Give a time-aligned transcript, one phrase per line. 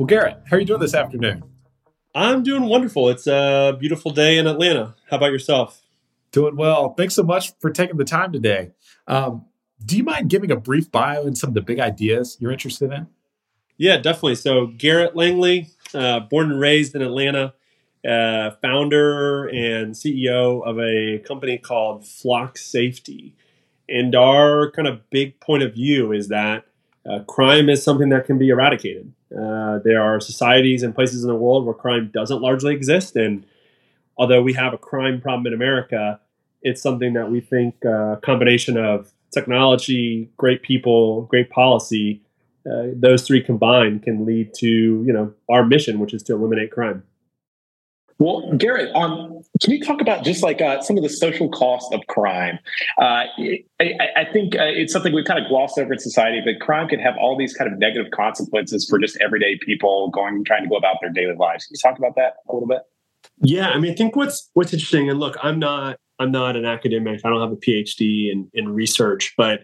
[0.00, 1.44] Well, Garrett, how are you doing this afternoon?
[2.14, 3.10] I'm doing wonderful.
[3.10, 4.94] It's a beautiful day in Atlanta.
[5.10, 5.82] How about yourself?
[6.32, 6.94] Doing well.
[6.94, 8.70] Thanks so much for taking the time today.
[9.06, 9.44] Um,
[9.84, 12.90] do you mind giving a brief bio and some of the big ideas you're interested
[12.90, 13.08] in?
[13.76, 14.36] Yeah, definitely.
[14.36, 17.52] So, Garrett Langley, uh, born and raised in Atlanta,
[18.02, 23.34] uh, founder and CEO of a company called Flock Safety.
[23.86, 26.64] And our kind of big point of view is that
[27.04, 29.12] uh, crime is something that can be eradicated.
[29.36, 33.16] Uh, there are societies and places in the world where crime doesn't largely exist.
[33.16, 33.44] And
[34.16, 36.20] although we have a crime problem in America,
[36.62, 42.20] it's something that we think uh, a combination of technology, great people, great policy,
[42.70, 46.70] uh, those three combined can lead to you know our mission, which is to eliminate
[46.70, 47.02] crime.
[48.20, 51.92] Well, Garrett, um, can you talk about just like uh, some of the social costs
[51.94, 52.58] of crime?
[52.98, 53.24] Uh,
[53.80, 56.86] I, I, think uh, it's something we've kind of glossed over in society, but crime
[56.86, 60.68] can have all these kind of negative consequences for just everyday people going trying to
[60.68, 61.64] go about their daily lives.
[61.64, 62.82] Can you talk about that a little bit?
[63.40, 66.66] Yeah, I mean, I think what's what's interesting, and look, I'm not I'm not an
[66.66, 67.22] academic.
[67.24, 69.60] I don't have a PhD in, in research, but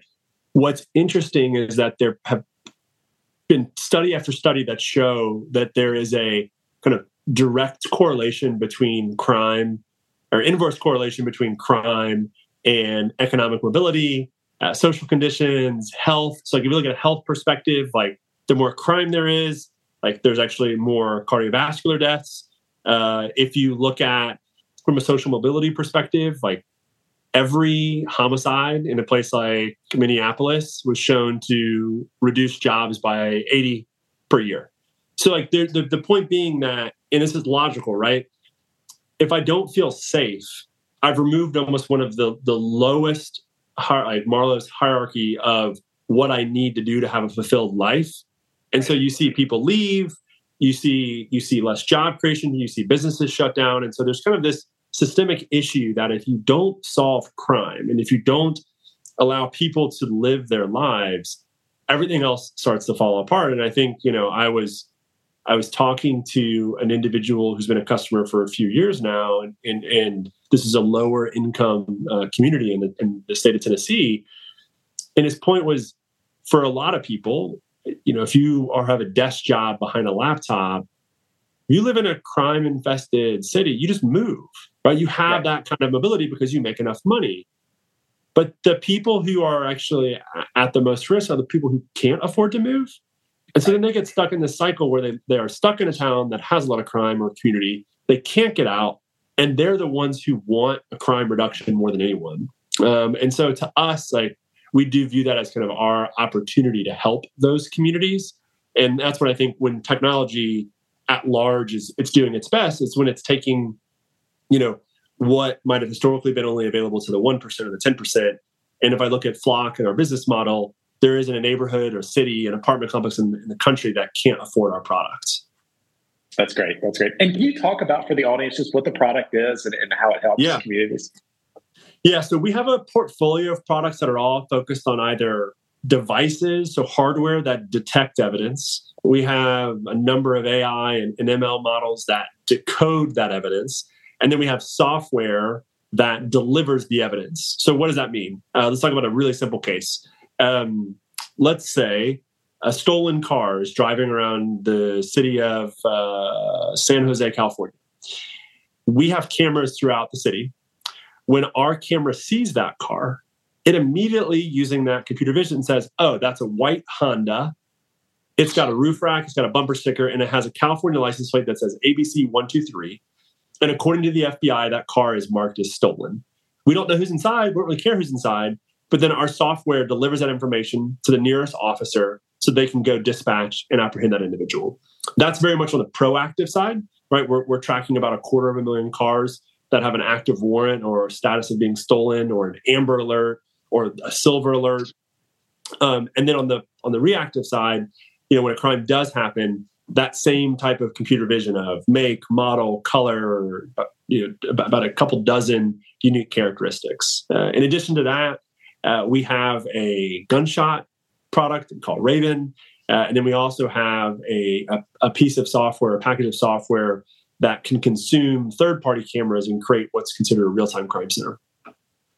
[0.54, 2.42] what's interesting is that there have
[3.50, 6.50] been study after study that show that there is a
[6.82, 9.82] kind of direct correlation between crime
[10.32, 12.30] or inverse correlation between crime
[12.64, 16.40] and economic mobility, uh, social conditions, health.
[16.44, 19.68] So, like if you look at a health perspective, like the more crime there is,
[20.02, 22.48] like there's actually more cardiovascular deaths.
[22.84, 24.38] Uh, if you look at
[24.84, 26.64] from a social mobility perspective, like
[27.34, 33.86] every homicide in a place like Minneapolis was shown to reduce jobs by 80
[34.28, 34.70] per year.
[35.16, 38.26] So, like the, the, the point being that and this is logical, right?
[39.18, 40.46] If I don't feel safe,
[41.02, 43.42] I've removed almost one of the the lowest
[43.78, 48.10] like Maslow's hierarchy of what I need to do to have a fulfilled life.
[48.72, 50.14] And so you see people leave,
[50.58, 54.20] you see you see less job creation, you see businesses shut down, and so there's
[54.20, 58.58] kind of this systemic issue that if you don't solve crime and if you don't
[59.18, 61.44] allow people to live their lives,
[61.88, 63.52] everything else starts to fall apart.
[63.52, 64.86] And I think you know I was
[65.48, 69.40] I was talking to an individual who's been a customer for a few years now,
[69.40, 73.54] and and, and this is a lower income uh, community in the, in the state
[73.54, 74.24] of Tennessee.
[75.16, 75.94] And his point was,
[76.46, 77.60] for a lot of people,
[78.04, 80.86] you know, if you are have a desk job behind a laptop,
[81.68, 84.46] you live in a crime infested city, you just move,
[84.84, 84.98] right?
[84.98, 85.44] You have right.
[85.44, 87.46] that kind of mobility because you make enough money.
[88.34, 90.20] But the people who are actually
[90.54, 92.90] at the most risk are the people who can't afford to move
[93.54, 95.88] and so then they get stuck in this cycle where they, they are stuck in
[95.88, 97.86] a town that has a lot of crime or community.
[98.06, 99.00] They can't get out.
[99.38, 102.48] And they're the ones who want a crime reduction more than anyone.
[102.80, 104.38] Um, and so to us, like
[104.72, 108.34] we do view that as kind of our opportunity to help those communities.
[108.76, 110.68] And that's what I think when technology
[111.08, 113.76] at large is it's doing its best, it's when it's taking,
[114.50, 114.78] you know,
[115.18, 118.36] what might have historically been only available to the 1% or the 10%.
[118.82, 122.02] And if I look at Flock and our business model, there isn't a neighborhood or
[122.02, 125.44] city, an apartment complex in, in the country that can't afford our products.
[126.36, 126.76] That's great.
[126.82, 127.12] That's great.
[127.18, 129.92] And can you talk about for the audience just what the product is and, and
[129.98, 130.60] how it helps yeah.
[130.60, 131.10] communities?
[132.02, 135.54] Yeah, so we have a portfolio of products that are all focused on either
[135.86, 138.92] devices, so hardware that detect evidence.
[139.02, 143.84] We have a number of AI and, and ML models that decode that evidence.
[144.20, 147.56] And then we have software that delivers the evidence.
[147.58, 148.42] So, what does that mean?
[148.54, 150.06] Uh, let's talk about a really simple case
[150.38, 150.96] um,
[151.38, 152.20] let's say
[152.62, 157.76] a stolen car is driving around the city of uh, San Jose, California.
[158.86, 160.52] We have cameras throughout the city.
[161.26, 163.22] When our camera sees that car,
[163.64, 167.54] it immediately, using that computer vision, says, Oh, that's a white Honda.
[168.36, 171.00] It's got a roof rack, it's got a bumper sticker, and it has a California
[171.00, 173.00] license plate that says ABC 123.
[173.60, 176.22] And according to the FBI, that car is marked as stolen.
[176.64, 178.58] We don't know who's inside, we don't really care who's inside.
[178.90, 182.98] But then our software delivers that information to the nearest officer so they can go
[182.98, 184.78] dispatch and apprehend that individual.
[185.16, 187.28] That's very much on the proactive side, right?
[187.28, 189.40] We're, we're tracking about a quarter of a million cars
[189.72, 193.40] that have an active warrant or status of being stolen or an amber alert
[193.70, 194.88] or a silver alert.
[195.80, 197.86] Um, and then on the on the reactive side,
[198.30, 202.22] you know, when a crime does happen, that same type of computer vision of make,
[202.30, 207.24] model, color, uh, you know, about, a couple dozen unique characteristics.
[207.34, 208.40] Uh, in addition to that,
[208.86, 210.86] uh, we have a gunshot
[211.32, 212.54] product called Raven,
[212.88, 216.34] uh, and then we also have a, a, a piece of software, a package of
[216.34, 217.04] software
[217.40, 221.38] that can consume third-party cameras and create what's considered a real-time crime center.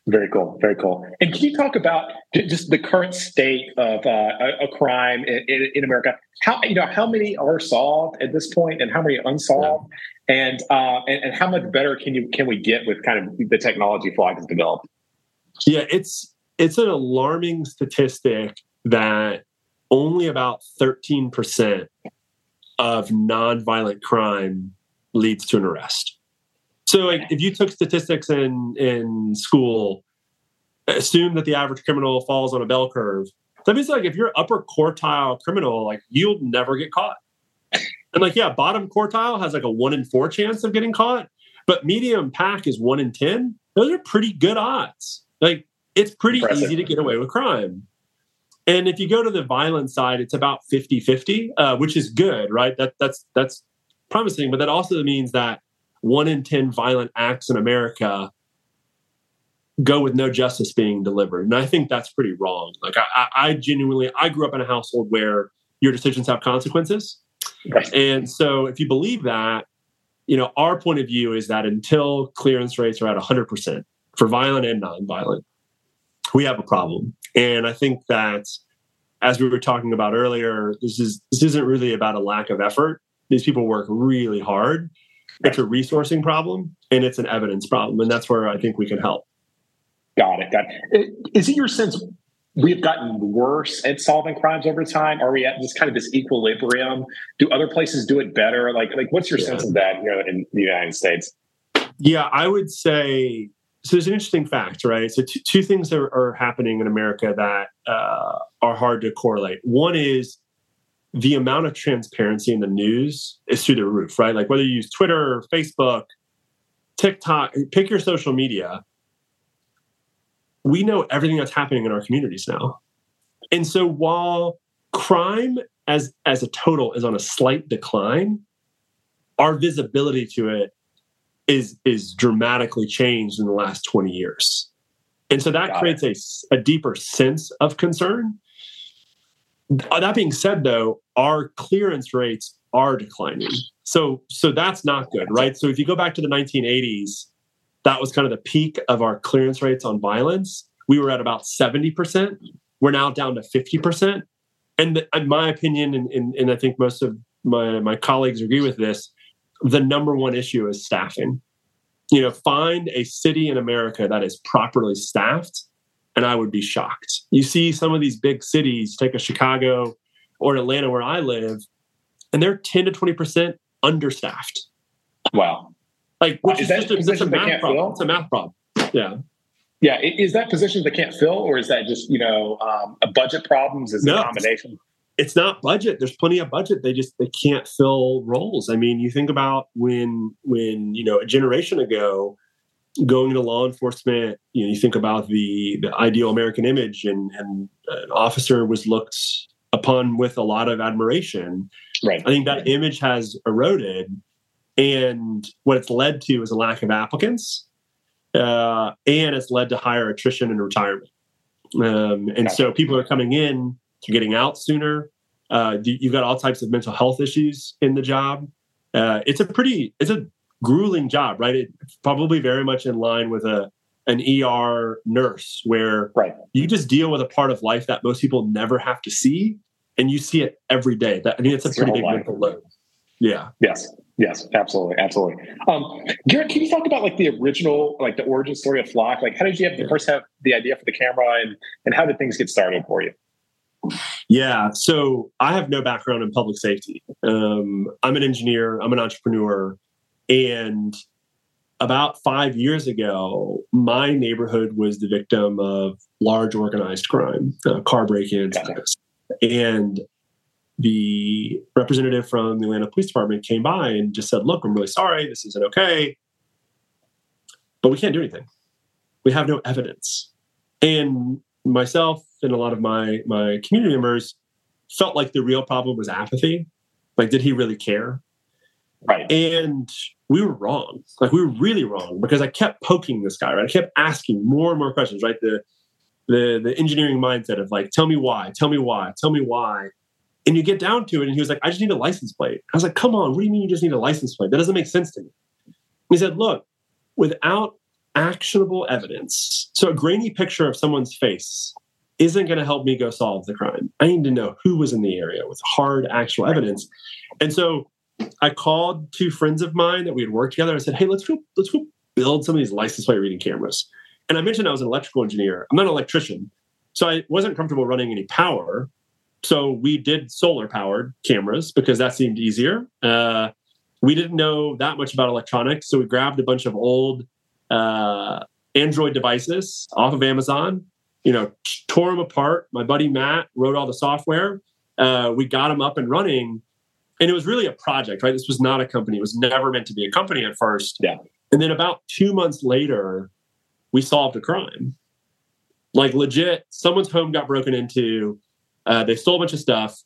[0.06, 0.56] Very cool.
[0.60, 1.04] Very cool.
[1.20, 5.44] And can you talk about just the current state of uh, a, a, crime in,
[5.48, 6.16] in, in, America?
[6.40, 9.92] How you know how many are solved at this point, and how many unsolved,
[10.26, 10.34] yeah.
[10.34, 13.36] and, uh, and, and how much better can you can we get with kind of
[13.50, 14.86] the technology Flock has developed?
[15.66, 19.44] Yeah, it's it's an alarming statistic that
[19.90, 21.88] only about thirteen percent
[22.78, 24.74] of nonviolent crime
[25.14, 26.16] leads to an arrest.
[26.86, 30.04] So, like, if you took statistics in in school,
[30.86, 33.28] assume that the average criminal falls on a bell curve.
[33.66, 37.16] That means like if you're upper quartile criminal, like you'll never get caught.
[37.72, 41.28] And like, yeah, bottom quartile has like a one in four chance of getting caught,
[41.66, 43.56] but medium pack is one in ten.
[43.76, 45.22] Those are pretty good odds.
[45.42, 45.66] Like,
[45.98, 46.64] it's pretty Impressive.
[46.64, 47.86] easy to get away with crime.
[48.66, 52.52] And if you go to the violent side, it's about 50-50, uh, which is good,
[52.52, 52.76] right?
[52.76, 53.64] That that's that's
[54.10, 55.60] promising, but that also means that
[56.00, 58.30] one in 10 violent acts in America
[59.82, 61.44] go with no justice being delivered.
[61.44, 62.74] And I think that's pretty wrong.
[62.82, 65.50] Like I, I genuinely, I grew up in a household where
[65.80, 67.18] your decisions have consequences.
[67.70, 67.92] Right.
[67.94, 69.66] And so if you believe that,
[70.26, 73.84] you know, our point of view is that until clearance rates are at 100%
[74.16, 75.44] for violent and nonviolent,
[76.34, 77.14] we have a problem.
[77.34, 78.46] And I think that
[79.20, 82.60] as we were talking about earlier, this is this isn't really about a lack of
[82.60, 83.00] effort.
[83.28, 84.90] These people work really hard
[85.44, 88.00] it's a resourcing problem and it's an evidence problem.
[88.00, 89.26] And that's where I think we can help.
[90.16, 90.50] Got it.
[90.50, 91.14] Got it.
[91.34, 92.02] Is it your sense
[92.54, 95.20] we've gotten worse at solving crimes over time?
[95.20, 97.04] Are we at this kind of this equilibrium?
[97.38, 98.72] Do other places do it better?
[98.72, 99.46] Like, like what's your yeah.
[99.46, 101.32] sense of that here in the United States?
[101.98, 103.50] Yeah, I would say
[103.88, 103.96] so.
[103.96, 105.10] There's an interesting fact, right?
[105.10, 109.58] So, two, two things are, are, happening in America that uh, are hard to correlate.
[109.62, 110.38] One is
[111.14, 114.34] the amount of transparency in the news is through the roof, right?
[114.34, 116.04] Like whether you use Twitter, Facebook,
[116.96, 118.84] TikTok, pick your social media,
[120.64, 122.80] we know everything that's happening in our communities now.
[123.50, 124.58] And so while
[124.92, 128.40] crime as as a total is on a slight decline,
[129.38, 130.74] our visibility to it
[131.48, 134.70] is is dramatically changed in the last 20 years.
[135.30, 138.38] And so that Got creates a, a deeper sense of concern
[139.90, 143.50] uh, that being said, though, our clearance rates are declining.
[143.84, 145.56] So, so that's not good, right?
[145.56, 147.26] So, if you go back to the 1980s,
[147.84, 150.68] that was kind of the peak of our clearance rates on violence.
[150.88, 152.36] We were at about 70%.
[152.80, 154.22] We're now down to 50%.
[154.78, 158.60] And in my opinion, and, and, and I think most of my, my colleagues agree
[158.60, 159.10] with this,
[159.62, 161.40] the number one issue is staffing.
[162.10, 165.64] You know, find a city in America that is properly staffed
[166.18, 167.22] and I would be shocked.
[167.30, 169.94] You see some of these big cities, take a Chicago
[170.40, 171.60] or Atlanta where I live,
[172.32, 174.66] and they're 10 to 20% understaffed.
[175.32, 175.74] Wow.
[176.20, 177.76] Like, which is, is just a, a math problem.
[177.76, 177.90] Fill?
[177.92, 178.52] It's a math problem.
[178.92, 179.18] Yeah.
[179.80, 180.00] Yeah.
[180.00, 183.44] Is that positions that can't fill, or is that just, you know, um, a budget
[183.44, 183.94] problems?
[183.94, 184.76] Is no, a combination?
[185.18, 185.98] It's not budget.
[185.98, 186.82] There's plenty of budget.
[186.82, 188.68] They just they can't fill roles.
[188.68, 192.36] I mean, you think about when when you know a generation ago,
[193.04, 197.30] going into law enforcement, you know, you think about the the ideal American image, and
[197.36, 199.18] and an officer was looked
[199.72, 201.68] upon with a lot of admiration.
[202.04, 202.22] Right.
[202.24, 204.20] I think that image has eroded,
[204.76, 207.66] and what it's led to is a lack of applicants,
[208.34, 211.10] uh, and it's led to higher attrition and retirement.
[211.82, 215.10] Um, and so people are coming in, getting out sooner.
[215.50, 218.48] Uh, you've got all types of mental health issues in the job.
[218.94, 220.26] Uh, it's a pretty, it's a
[220.62, 221.54] grueling job, right?
[221.54, 223.70] It's probably very much in line with a
[224.06, 226.34] an ER nurse where right.
[226.54, 229.58] you just deal with a part of life that most people never have to see
[229.98, 231.20] and you see it every day.
[231.22, 232.14] That I mean it's a pretty big life.
[232.16, 232.62] mental load.
[233.20, 233.50] Yeah.
[233.60, 233.86] Yes.
[234.16, 235.44] Yes, absolutely, absolutely.
[235.68, 235.84] Um,
[236.28, 239.22] Garrett, can you talk about like the original, like the origin story of Flock?
[239.22, 241.94] Like, how did you have the first have the idea for the camera, and and
[241.94, 243.12] how did things get started for you?
[244.28, 247.02] Yeah, so I have no background in public safety.
[247.22, 248.78] Um, I'm an engineer.
[248.80, 249.76] I'm an entrepreneur.
[250.28, 250.94] And
[251.80, 258.04] about five years ago, my neighborhood was the victim of large organized crime, uh, car
[258.04, 258.56] break-ins,
[259.42, 260.00] and
[260.78, 264.86] the representative from the Atlanta Police Department came by and just said, "Look, I'm really
[264.86, 265.28] sorry.
[265.28, 266.16] This isn't okay,
[267.82, 268.46] but we can't do anything.
[269.24, 270.32] We have no evidence."
[270.82, 274.34] And myself and a lot of my my community members
[274.90, 276.66] felt like the real problem was apathy.
[277.16, 278.22] Like, did he really care?
[279.06, 279.30] Right.
[279.30, 279.88] And
[280.28, 281.02] we were wrong.
[281.20, 283.64] Like we were really wrong because I kept poking this guy, right?
[283.64, 285.36] I kept asking more and more questions, right?
[285.40, 285.62] The
[286.26, 289.88] the the engineering mindset of like, tell me why, tell me why, tell me why.
[290.46, 292.32] And you get down to it, and he was like, I just need a license
[292.32, 292.62] plate.
[292.72, 294.50] I was like, come on, what do you mean you just need a license plate?
[294.50, 295.28] That doesn't make sense to me.
[296.10, 296.66] He said, look,
[297.16, 297.74] without
[298.14, 301.74] actionable evidence, so a grainy picture of someone's face
[302.18, 303.92] isn't going to help me go solve the crime.
[304.00, 306.88] I need to know who was in the area with hard actual evidence.
[307.40, 307.90] And so
[308.42, 310.74] I called two friends of mine that we had worked together.
[310.74, 313.88] I said, "Hey, let's go, let's go build some of these license plate reading cameras."
[314.28, 315.66] And I mentioned I was an electrical engineer.
[315.70, 316.50] I'm not an electrician,
[316.92, 318.90] so I wasn't comfortable running any power.
[319.44, 322.88] So we did solar powered cameras because that seemed easier.
[323.02, 323.50] Uh,
[324.02, 327.24] we didn't know that much about electronics, so we grabbed a bunch of old
[327.70, 328.40] uh,
[328.74, 330.84] Android devices off of Amazon.
[331.24, 331.52] You know,
[331.88, 332.68] tore them apart.
[332.72, 334.62] My buddy Matt wrote all the software.
[334.96, 336.62] Uh, we got them up and running
[337.20, 338.32] and it was really a project, right?
[338.32, 339.16] This was not a company.
[339.16, 340.98] It was never meant to be a company at first.
[341.00, 341.16] Yeah.
[341.50, 343.30] And then about two months later,
[343.92, 344.94] we solved a crime.
[345.94, 348.38] Like legit, someone's home got broken into.
[348.86, 350.00] Uh, they stole a bunch of stuff.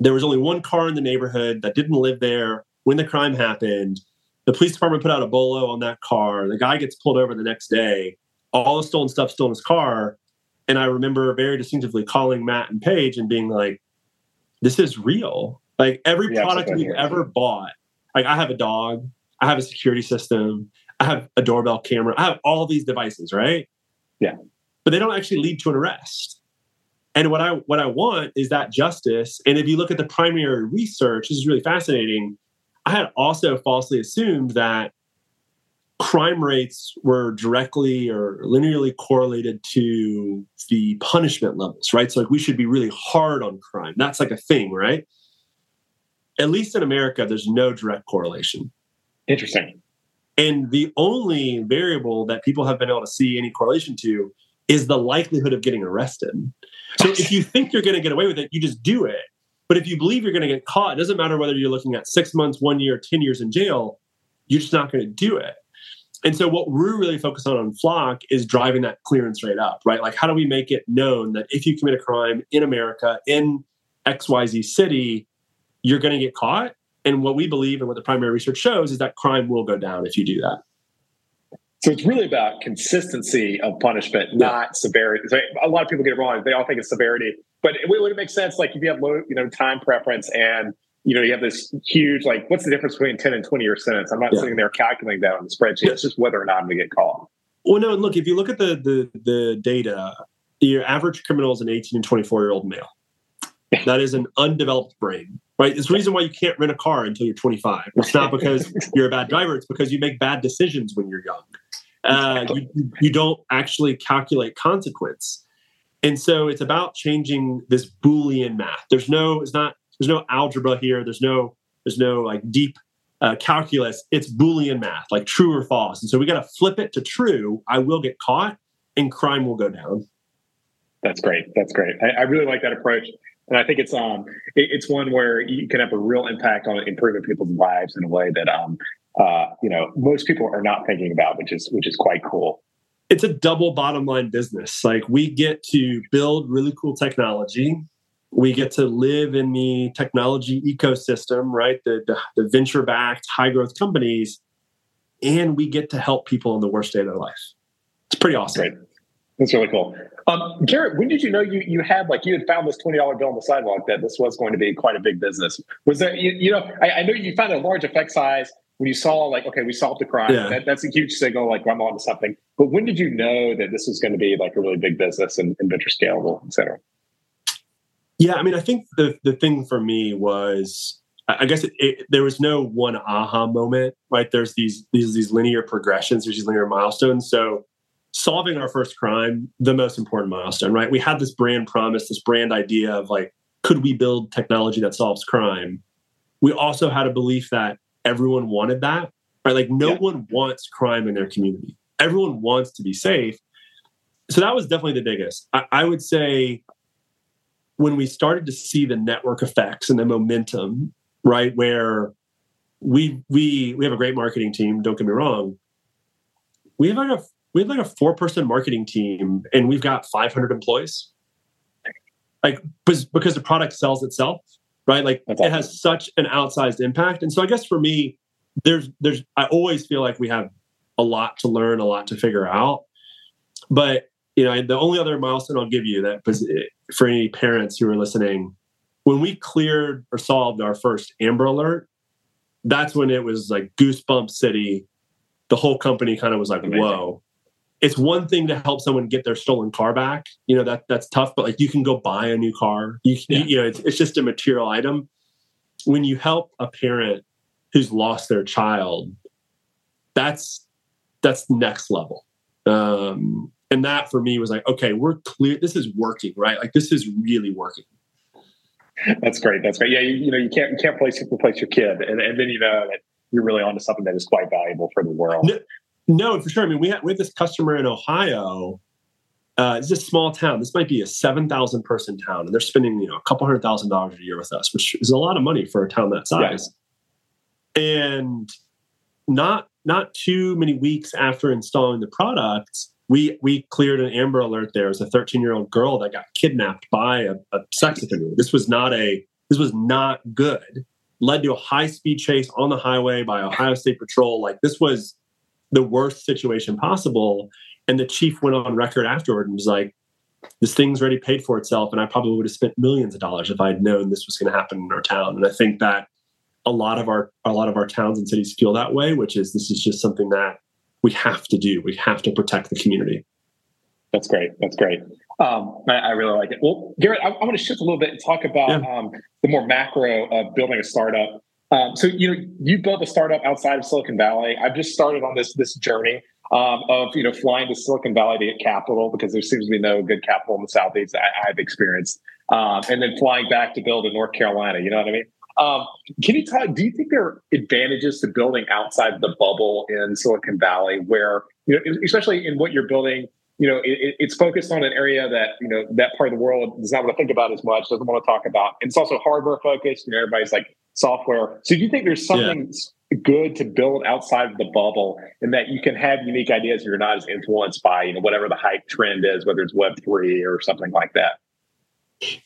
[0.00, 3.34] There was only one car in the neighborhood that didn't live there when the crime
[3.34, 4.00] happened.
[4.46, 6.48] The police department put out a bolo on that car.
[6.48, 8.16] The guy gets pulled over the next day.
[8.52, 10.16] All the stolen stuff still in his car.
[10.72, 13.82] And I remember very distinctively calling Matt and Paige and being like,
[14.62, 15.60] this is real.
[15.78, 17.72] Like every yeah, product we've ever bought,
[18.14, 19.06] like I have a dog,
[19.42, 23.34] I have a security system, I have a doorbell camera, I have all these devices,
[23.34, 23.68] right?
[24.18, 24.36] Yeah.
[24.82, 26.40] But they don't actually lead to an arrest.
[27.14, 29.42] And what I what I want is that justice.
[29.44, 32.38] And if you look at the primary research, this is really fascinating.
[32.86, 34.92] I had also falsely assumed that
[36.02, 42.10] crime rates were directly or linearly correlated to the punishment levels, right?
[42.10, 43.94] So like we should be really hard on crime.
[43.96, 45.06] That's like a thing, right?
[46.38, 48.70] at least in America, there's no direct correlation.
[49.28, 49.80] Interesting.
[50.36, 54.32] And the only variable that people have been able to see any correlation to
[54.68, 56.52] is the likelihood of getting arrested.
[56.98, 59.20] So if you think you're going to get away with it, you just do it.
[59.68, 61.94] But if you believe you're going to get caught, it doesn't matter whether you're looking
[61.94, 63.98] at six months, one year, 10 years in jail,
[64.46, 65.54] you're just not going to do it.
[66.24, 69.82] And so what we're really focused on on Flock is driving that clearance rate up,
[69.84, 70.00] right?
[70.00, 73.18] Like how do we make it known that if you commit a crime in America,
[73.26, 73.64] in
[74.06, 75.26] XYZ city,
[75.82, 76.74] you're going to get caught.
[77.04, 79.76] And what we believe and what the primary research shows is that crime will go
[79.76, 80.62] down if you do that.
[81.84, 84.46] So it's really about consistency of punishment, yeah.
[84.46, 85.24] not severity.
[85.26, 87.34] So a lot of people get it wrong; they all think it's severity.
[87.60, 90.30] But it would it make sense, like if you have low, you know, time preference,
[90.32, 93.64] and you know you have this huge, like, what's the difference between ten and twenty
[93.64, 94.12] year sentence?
[94.12, 94.40] I'm not yeah.
[94.40, 95.90] sitting there calculating that on the spreadsheet.
[95.90, 97.28] It's just whether or not I'm going to get caught.
[97.64, 100.14] Well, no, and look, if you look at the the the data,
[100.60, 102.88] your average criminal is an 18 and 24 year old male.
[103.86, 105.76] That is an undeveloped brain right?
[105.76, 107.92] It's the reason why you can't rent a car until you're 25.
[107.96, 109.56] It's not because you're a bad driver.
[109.56, 111.42] It's because you make bad decisions when you're young.
[112.04, 115.44] Uh, you, you don't actually calculate consequence.
[116.02, 118.84] And so it's about changing this Boolean math.
[118.90, 121.04] There's no, it's not, there's no algebra here.
[121.04, 122.76] There's no, there's no like deep
[123.20, 124.04] uh, calculus.
[124.10, 126.02] It's Boolean math, like true or false.
[126.02, 127.62] And so we got to flip it to true.
[127.68, 128.56] I will get caught
[128.96, 130.06] and crime will go down.
[131.02, 131.46] That's great.
[131.56, 131.96] That's great.
[132.02, 133.06] I, I really like that approach
[133.48, 136.66] and I think it's um it, it's one where you can have a real impact
[136.66, 138.78] on improving people's lives in a way that um
[139.20, 142.62] uh you know most people are not thinking about, which is which is quite cool.
[143.10, 144.82] It's a double bottom line business.
[144.84, 147.76] Like we get to build really cool technology.
[148.32, 151.80] We get to live in the technology ecosystem, right?
[151.84, 154.40] The the, the venture backed high growth companies,
[155.22, 157.52] and we get to help people in the worst day of their life.
[158.10, 158.62] It's pretty awesome.
[158.62, 158.78] Great.
[159.38, 159.96] That's really cool.
[160.26, 162.98] Um, Garrett, when did you know you you had like you had found this twenty
[162.98, 165.60] dollar bill on the sidewalk that this was going to be quite a big business?
[165.84, 168.86] Was that you, you know I, I, know you found a large effect size when
[168.86, 170.48] you saw like okay we solved the crime yeah.
[170.48, 172.36] that, that's a huge signal like I'm on to something.
[172.56, 174.96] But when did you know that this was going to be like a really big
[174.96, 176.78] business and, and venture scalable, et cetera?
[178.22, 182.06] Yeah, I mean, I think the the thing for me was I guess it, it,
[182.08, 184.30] there was no one aha moment, right?
[184.30, 187.28] There's these these these linear progressions, there's these linear milestones.
[187.28, 187.64] So
[188.12, 190.88] solving our first crime, the most important milestone, right?
[190.88, 194.94] We had this brand promise, this brand idea of like, could we build technology that
[194.94, 195.82] solves crime?
[196.40, 199.10] We also had a belief that everyone wanted that,
[199.44, 199.54] right?
[199.54, 199.98] Like, no yeah.
[199.98, 201.76] one wants crime in their community.
[201.98, 203.36] Everyone wants to be safe.
[204.30, 205.48] So that was definitely the biggest.
[205.52, 206.62] I, I would say
[207.76, 210.92] when we started to see the network effects and the momentum,
[211.24, 212.12] right, where
[212.80, 214.82] we we we have a great marketing team.
[214.82, 215.58] Don't get me wrong.
[216.78, 217.22] We have like a
[217.54, 221.10] we have like a four person marketing team and we've got 500 employees.
[222.42, 224.40] Like, because, because the product sells itself,
[224.86, 225.04] right?
[225.04, 227.22] Like, That's it has such an outsized impact.
[227.22, 228.18] And so, I guess for me,
[228.64, 230.50] there's, there's, I always feel like we have
[230.98, 232.84] a lot to learn, a lot to figure out.
[233.70, 236.24] But, you know, the only other milestone I'll give you that
[236.92, 238.54] for any parents who are listening,
[239.04, 241.88] when we cleared or solved our first Amber Alert,
[242.64, 244.86] that's when it was like goosebump city.
[245.48, 246.80] The whole company kind of was like, Amazing.
[246.80, 247.22] whoa.
[247.80, 250.26] It's one thing to help someone get their stolen car back.
[250.46, 253.00] You know, that that's tough, but like you can go buy a new car.
[253.02, 253.38] You, yeah.
[253.38, 255.08] you, you know, it's, it's just a material item.
[255.84, 257.24] When you help a parent
[257.72, 259.12] who's lost their child,
[260.14, 260.64] that's
[261.22, 262.24] that's next level.
[262.66, 265.58] Um, and that for me was like, okay, we're clear.
[265.60, 266.58] This is working, right?
[266.58, 267.84] Like this is really working.
[269.22, 269.62] That's great.
[269.62, 269.90] That's great.
[269.90, 272.48] Yeah, you, you, know, you can't you can't place replace your kid, and, and then
[272.50, 273.00] you know that
[273.30, 275.48] you're really onto something that is quite valuable for the world.
[275.48, 275.58] No,
[276.06, 276.64] no for sure.
[276.64, 278.78] I mean, we had we had this customer in Ohio.
[279.58, 280.60] Uh, it's a small town.
[280.60, 283.46] This might be a seven thousand person town, and they're spending you know a couple
[283.46, 285.88] hundred thousand dollars a year with us, which is a lot of money for a
[285.88, 286.68] town that size.
[287.74, 287.82] Yeah.
[287.82, 288.50] And
[289.26, 294.70] not not too many weeks after installing the product, we we cleared an Amber Alert.
[294.72, 298.30] There was a 13 year old girl that got kidnapped by a, a sex offender.
[298.38, 300.86] This was not a this was not good.
[301.20, 304.40] Led to a high speed chase on the highway by Ohio State Patrol.
[304.40, 305.14] Like this was
[305.72, 307.50] the worst situation possible.
[307.86, 309.94] And the chief went on record afterward and was like,
[310.62, 313.50] "This thing's already paid for itself, and I probably would have spent millions of dollars
[313.50, 315.80] if I had known this was going to happen in our town." And I think
[315.80, 316.08] that
[316.64, 319.36] a lot of our a lot of our towns and cities feel that way, which
[319.36, 320.60] is this is just something that
[321.02, 321.82] we have to do.
[321.82, 323.24] We have to protect the community.
[324.12, 324.52] That's great.
[324.60, 325.00] That's great.
[325.38, 326.58] Um, I, I, really like it.
[326.62, 328.98] Well, Garrett, I, I want to shift a little bit and talk about yeah.
[328.98, 329.10] um,
[329.42, 331.42] the more macro of building a startup.
[331.70, 334.54] Um, so you know, you built a startup outside of Silicon Valley.
[334.62, 338.38] I've just started on this this journey um, of you know flying to Silicon Valley
[338.38, 341.46] to get capital because there seems to be no good capital in the southeast I,
[341.46, 344.80] have experienced, um, and then flying back to build in North Carolina.
[344.80, 345.24] You know what I mean?
[345.56, 345.86] Um,
[346.22, 346.74] can you talk?
[346.74, 351.44] Do you think there are advantages to building outside the bubble in Silicon Valley, where
[351.66, 353.26] you know, especially in what you're building?
[353.58, 356.42] You know, it, it's focused on an area that you know that part of the
[356.42, 358.74] world does not want to think about as much, doesn't want to talk about.
[358.80, 360.06] And it's also hardware focused.
[360.06, 361.60] You know, everybody's like software.
[361.64, 362.72] So, do you think there's something
[363.10, 363.18] yeah.
[363.22, 366.82] good to build outside of the bubble, and that you can have unique ideas?
[366.82, 369.74] And you're not as influenced by you know whatever the hype trend is, whether it's
[369.74, 371.32] Web three or something like that.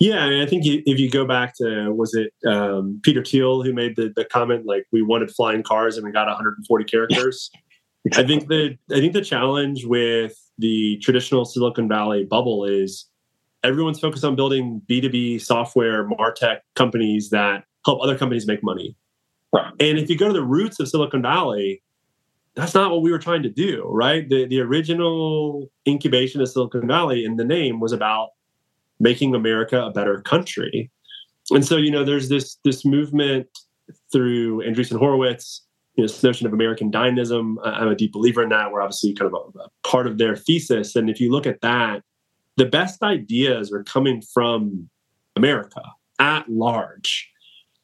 [0.00, 3.62] Yeah, I, mean, I think if you go back to was it um, Peter Thiel
[3.62, 7.50] who made the, the comment like we wanted flying cars and we got 140 characters.
[8.14, 13.06] I think the I think the challenge with the traditional Silicon Valley bubble is
[13.64, 18.96] everyone's focused on building B2B software martech companies that help other companies make money.
[19.52, 19.72] Right.
[19.80, 21.82] And if you go to the roots of Silicon Valley,
[22.54, 24.28] that's not what we were trying to do, right?
[24.28, 28.30] The the original incubation of Silicon Valley in the name was about
[29.00, 30.90] making America a better country.
[31.50, 33.46] And so, you know, there's this this movement
[34.12, 37.58] through Andreessen Horowitz, you know, this notion of American dynamism.
[37.64, 38.72] I'm a deep believer in that.
[38.72, 40.96] We're obviously kind of a, a part of their thesis.
[40.96, 42.02] And if you look at that,
[42.56, 44.88] the best ideas are coming from
[45.36, 45.82] America
[46.18, 47.30] at large.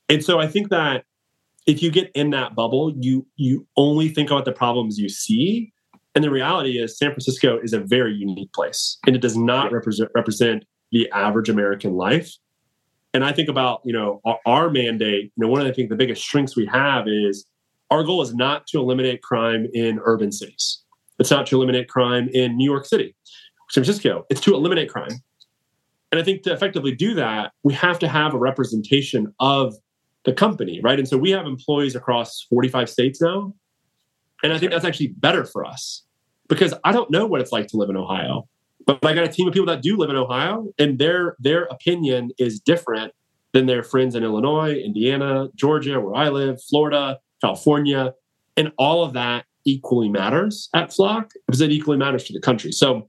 [0.08, 1.04] And so I think that
[1.66, 5.72] if you get in that bubble, you you only think about the problems you see.
[6.14, 9.72] And the reality is San Francisco is a very unique place and it does not
[9.72, 12.36] represent represent the average American life.
[13.14, 15.74] And I think about, you know, our, our mandate, you know, one of the, I
[15.74, 17.46] think the biggest strengths we have is
[17.90, 20.82] our goal is not to eliminate crime in urban cities.
[21.18, 23.14] It's not to eliminate crime in New York City,
[23.70, 24.24] San Francisco.
[24.30, 25.22] It's to eliminate crime.
[26.10, 29.74] And I think to effectively do that, we have to have a representation of
[30.24, 30.98] the company, right?
[30.98, 33.54] And so we have employees across 45 states now.
[34.42, 36.04] And I think that's actually better for us
[36.48, 38.48] because I don't know what it's like to live in Ohio.
[38.86, 41.64] But I got a team of people that do live in Ohio, and their their
[41.64, 43.12] opinion is different
[43.52, 48.14] than their friends in Illinois, Indiana, Georgia, where I live, Florida, California,
[48.56, 52.72] and all of that equally matters at Flock because it equally matters to the country.
[52.72, 53.08] So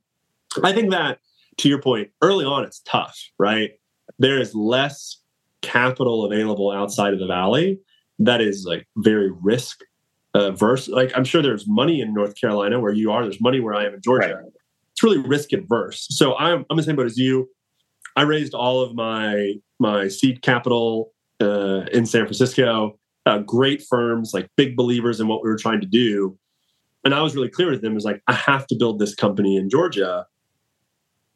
[0.63, 1.19] I think that
[1.57, 3.71] to your point, early on it's tough, right?
[4.19, 5.21] There is less
[5.61, 7.79] capital available outside of the valley
[8.19, 9.79] that is like very risk
[10.33, 10.87] averse.
[10.87, 13.85] Like I'm sure there's money in North Carolina where you are, there's money where I
[13.85, 14.35] am in Georgia.
[14.43, 14.53] Right
[14.93, 16.07] it's really risk adverse.
[16.09, 17.49] So I'm I'm the same boat as you.
[18.15, 22.99] I raised all of my my seed capital uh, in San Francisco.
[23.25, 26.37] Uh, great firms, like big believers in what we were trying to do,
[27.05, 27.95] and I was really clear with them.
[27.97, 30.25] Is like I have to build this company in Georgia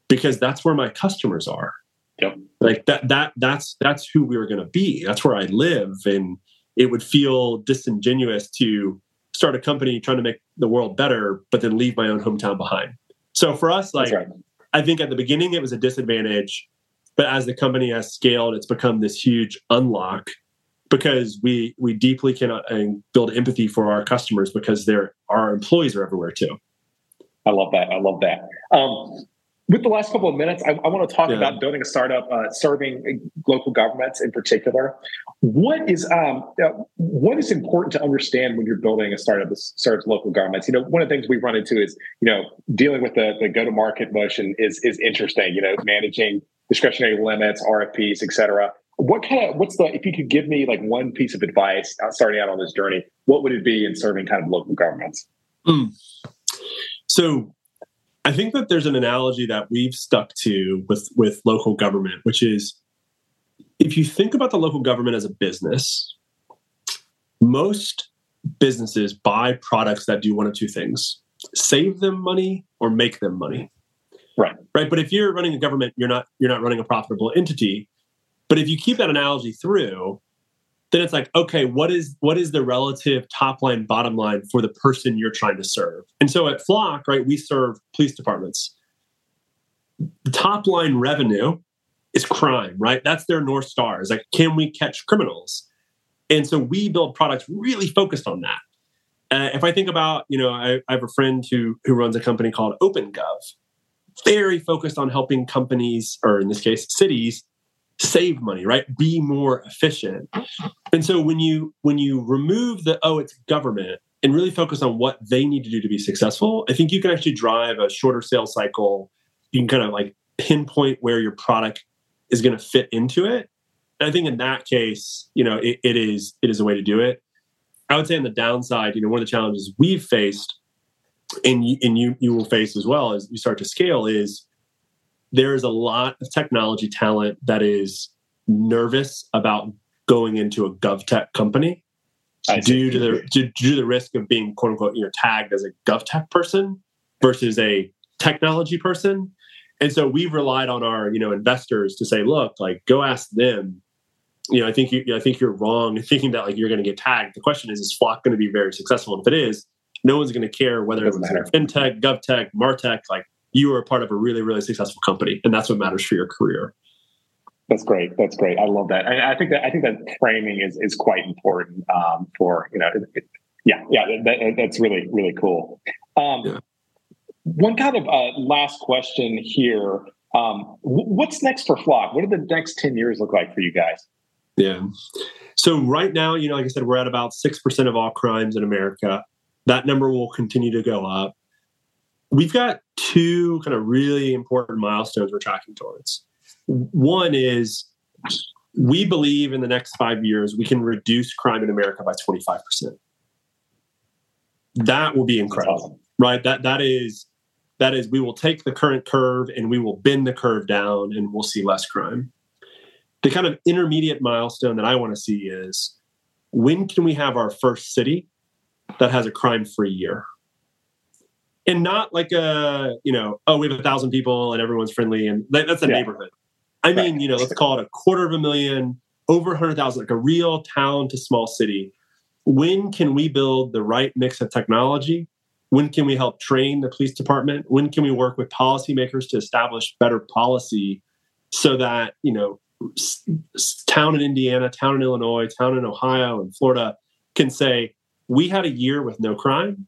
[0.10, 1.74] because that's where my customers are.
[2.22, 2.38] Yep.
[2.60, 5.04] Like that that that's that's who we were going to be.
[5.06, 6.38] That's where I live, and
[6.76, 9.02] it would feel disingenuous to
[9.34, 12.58] start a company trying to make the world better, but then leave my own hometown
[12.58, 12.94] behind.
[13.38, 14.28] So for us, like right.
[14.74, 16.68] I think at the beginning it was a disadvantage,
[17.16, 20.32] but as the company has scaled, it's become this huge unlock
[20.90, 22.64] because we we deeply can uh,
[23.14, 26.58] build empathy for our customers because they're our employees are everywhere too.
[27.46, 27.92] I love that.
[27.92, 28.40] I love that.
[28.76, 29.28] Um,
[29.70, 31.36] with the last couple of minutes, I, I want to talk yeah.
[31.36, 34.96] about building a startup uh, serving local governments in particular.
[35.42, 39.58] What is um, uh, what is important to understand when you're building a startup that
[39.58, 40.68] serves local governments?
[40.68, 43.34] You know, one of the things we've run into is you know dealing with the,
[43.42, 45.54] the go to market motion is is interesting.
[45.54, 48.72] You know, managing discretionary limits, RFPs, et cetera.
[48.96, 51.94] What kind of what's the if you could give me like one piece of advice
[52.02, 54.74] uh, starting out on this journey, what would it be in serving kind of local
[54.74, 55.28] governments?
[55.68, 55.92] Mm.
[57.08, 57.54] So
[58.28, 62.44] I think that there's an analogy that we've stuck to with with local government, which
[62.44, 62.76] is
[63.80, 66.14] if you think about the local government as a business,
[67.40, 68.10] most
[68.60, 71.22] businesses buy products that do one of two things:
[71.56, 73.72] save them money or make them money.
[74.38, 74.58] Right.
[74.76, 74.90] Right.
[74.90, 77.88] But if you're running a government, you're not you're not running a profitable entity.
[78.50, 80.20] But if you keep that analogy through,
[80.92, 84.62] then it's like, okay, what is what is the relative top line, bottom line for
[84.62, 86.06] the person you're trying to serve?
[86.22, 88.74] And so at Flock, right, we serve police departments.
[90.24, 91.60] The top line revenue
[92.14, 93.04] is crime, right?
[93.04, 94.02] That's their north star.
[94.02, 95.68] Is like, can we catch criminals?
[96.30, 98.60] And so we build products really focused on that.
[99.30, 102.16] Uh, if I think about, you know, I, I have a friend who who runs
[102.16, 103.40] a company called OpenGov,
[104.24, 107.44] very focused on helping companies, or in this case, cities,
[108.00, 108.86] save money, right?
[108.98, 110.30] Be more efficient.
[110.94, 114.98] And so when you when you remove the oh, it's government and really focus on
[114.98, 117.90] what they need to do to be successful, I think you can actually drive a
[117.90, 119.12] shorter sales cycle.
[119.52, 121.86] You can kind of like pinpoint where your product
[122.30, 123.50] is going to fit into it.
[124.00, 126.76] And I think in that case, you know, it, it is it is a way
[126.76, 127.22] to do it.
[127.90, 130.56] I would say on the downside, you know, one of the challenges we've faced,
[131.44, 134.46] and you, and you you will face as well as you start to scale, is
[135.32, 138.10] there is a lot of technology talent that is
[138.48, 139.74] nervous about
[140.08, 141.84] going into a GovTech company
[142.64, 145.54] due to the due, due to the risk of being quote unquote you know tagged
[145.54, 146.82] as a GovTech person
[147.22, 149.32] versus a technology person.
[149.80, 153.30] And so we've relied on our you know investors to say, look, like go ask
[153.32, 153.82] them.
[154.50, 156.90] You know, I think you, I think you're wrong thinking that like you're going to
[156.90, 157.36] get tagged.
[157.36, 159.16] The question is, is Flock going to be very successful?
[159.16, 159.66] And if it is,
[160.06, 163.02] no one's going to care whether it it's fintech, GovTech, Martech.
[163.10, 163.26] Like
[163.58, 166.16] you are a part of a really, really successful company, and that's what matters for
[166.16, 166.74] your career.
[167.70, 168.12] That's great.
[168.18, 168.58] That's great.
[168.60, 169.08] I love that.
[169.08, 172.80] I, I think that I think that framing is is quite important um, for you
[172.80, 172.90] know.
[173.14, 173.28] It,
[173.66, 175.82] yeah, yeah, that, that's really really cool.
[176.16, 176.60] Um, yeah.
[177.44, 180.00] One kind of uh, last question here.
[180.36, 182.14] Um, what's next for Flock?
[182.14, 184.06] What do the next ten years look like for you guys?
[184.56, 184.86] Yeah.
[185.56, 188.12] So right now, you know, like I said, we're at about six percent of all
[188.12, 189.24] crimes in America.
[189.66, 191.34] That number will continue to go up
[192.32, 196.26] we've got two kind of really important milestones we're tracking towards.
[196.66, 197.86] One is
[198.78, 202.60] we believe in the next five years we can reduce crime in America by 25%.
[204.76, 206.44] That will be incredible, right?
[206.44, 207.26] That that is
[207.80, 211.14] that is we will take the current curve and we will bend the curve down
[211.16, 212.32] and we'll see less crime.
[213.24, 215.96] The kind of intermediate milestone that I want to see is
[216.52, 218.28] when can we have our first city
[219.00, 220.26] that has a crime-free year?
[221.68, 225.28] And not like a you know oh we have a thousand people and everyone's friendly
[225.28, 225.94] and that, that's a yeah.
[225.94, 226.30] neighborhood.
[226.84, 227.22] I mean right.
[227.22, 230.64] you know let's call it a quarter of a million over 100000 like a real
[230.64, 231.92] town to small city.
[232.46, 235.28] When can we build the right mix of technology?
[235.70, 237.66] When can we help train the police department?
[237.68, 241.04] When can we work with policymakers to establish better policy
[241.52, 242.60] so that you know
[243.88, 246.96] town in indiana town in illinois town in ohio and florida
[247.36, 247.94] can say
[248.28, 249.88] we had a year with no crime